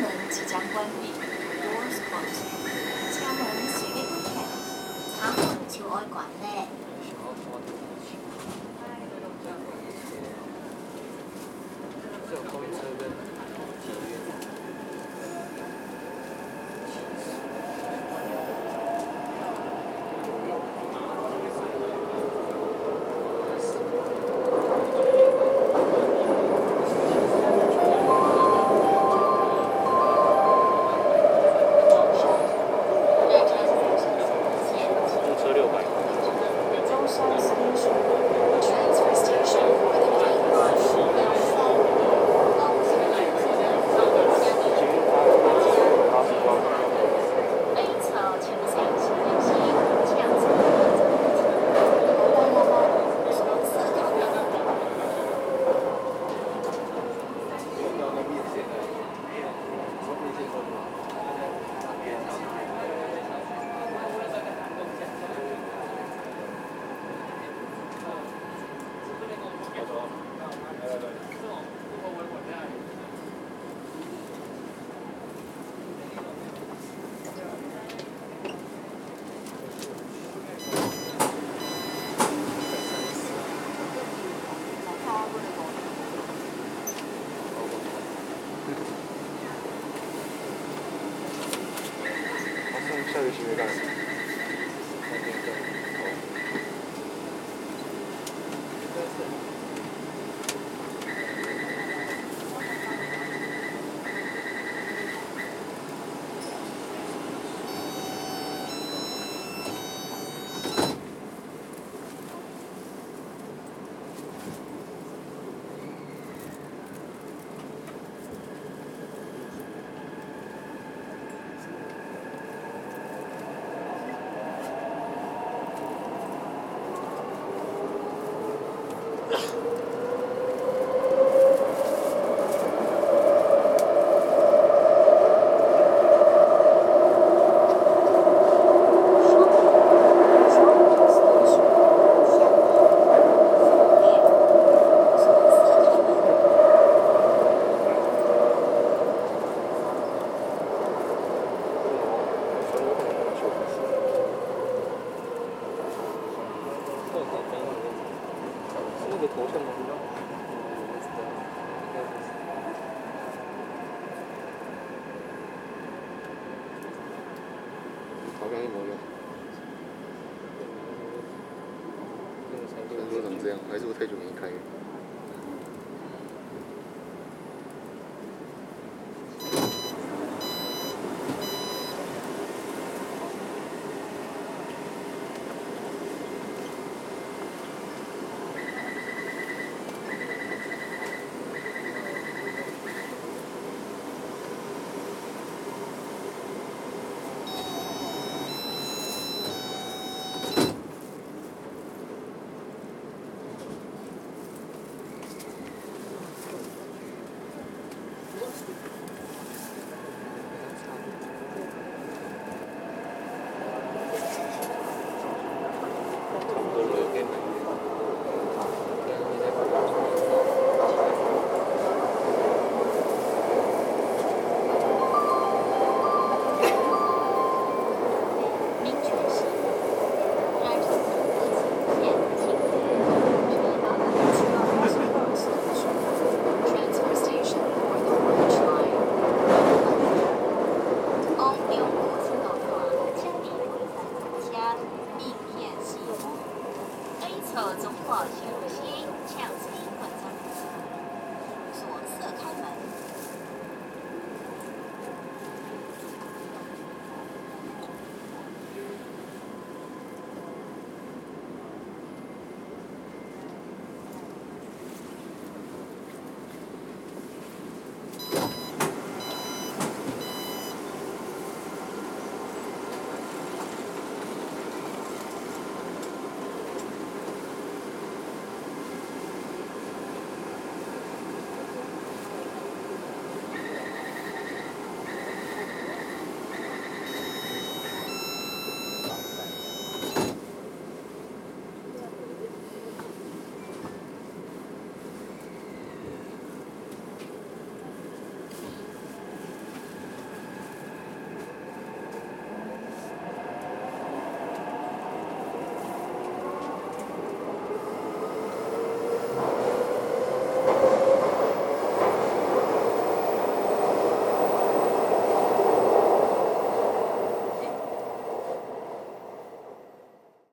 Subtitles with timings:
[0.00, 1.21] 门即将关闭。
[93.40, 93.91] Right.
[159.34, 159.96] 好像没用。
[168.38, 168.92] 好像没。
[173.70, 174.48] 还是我太久没开。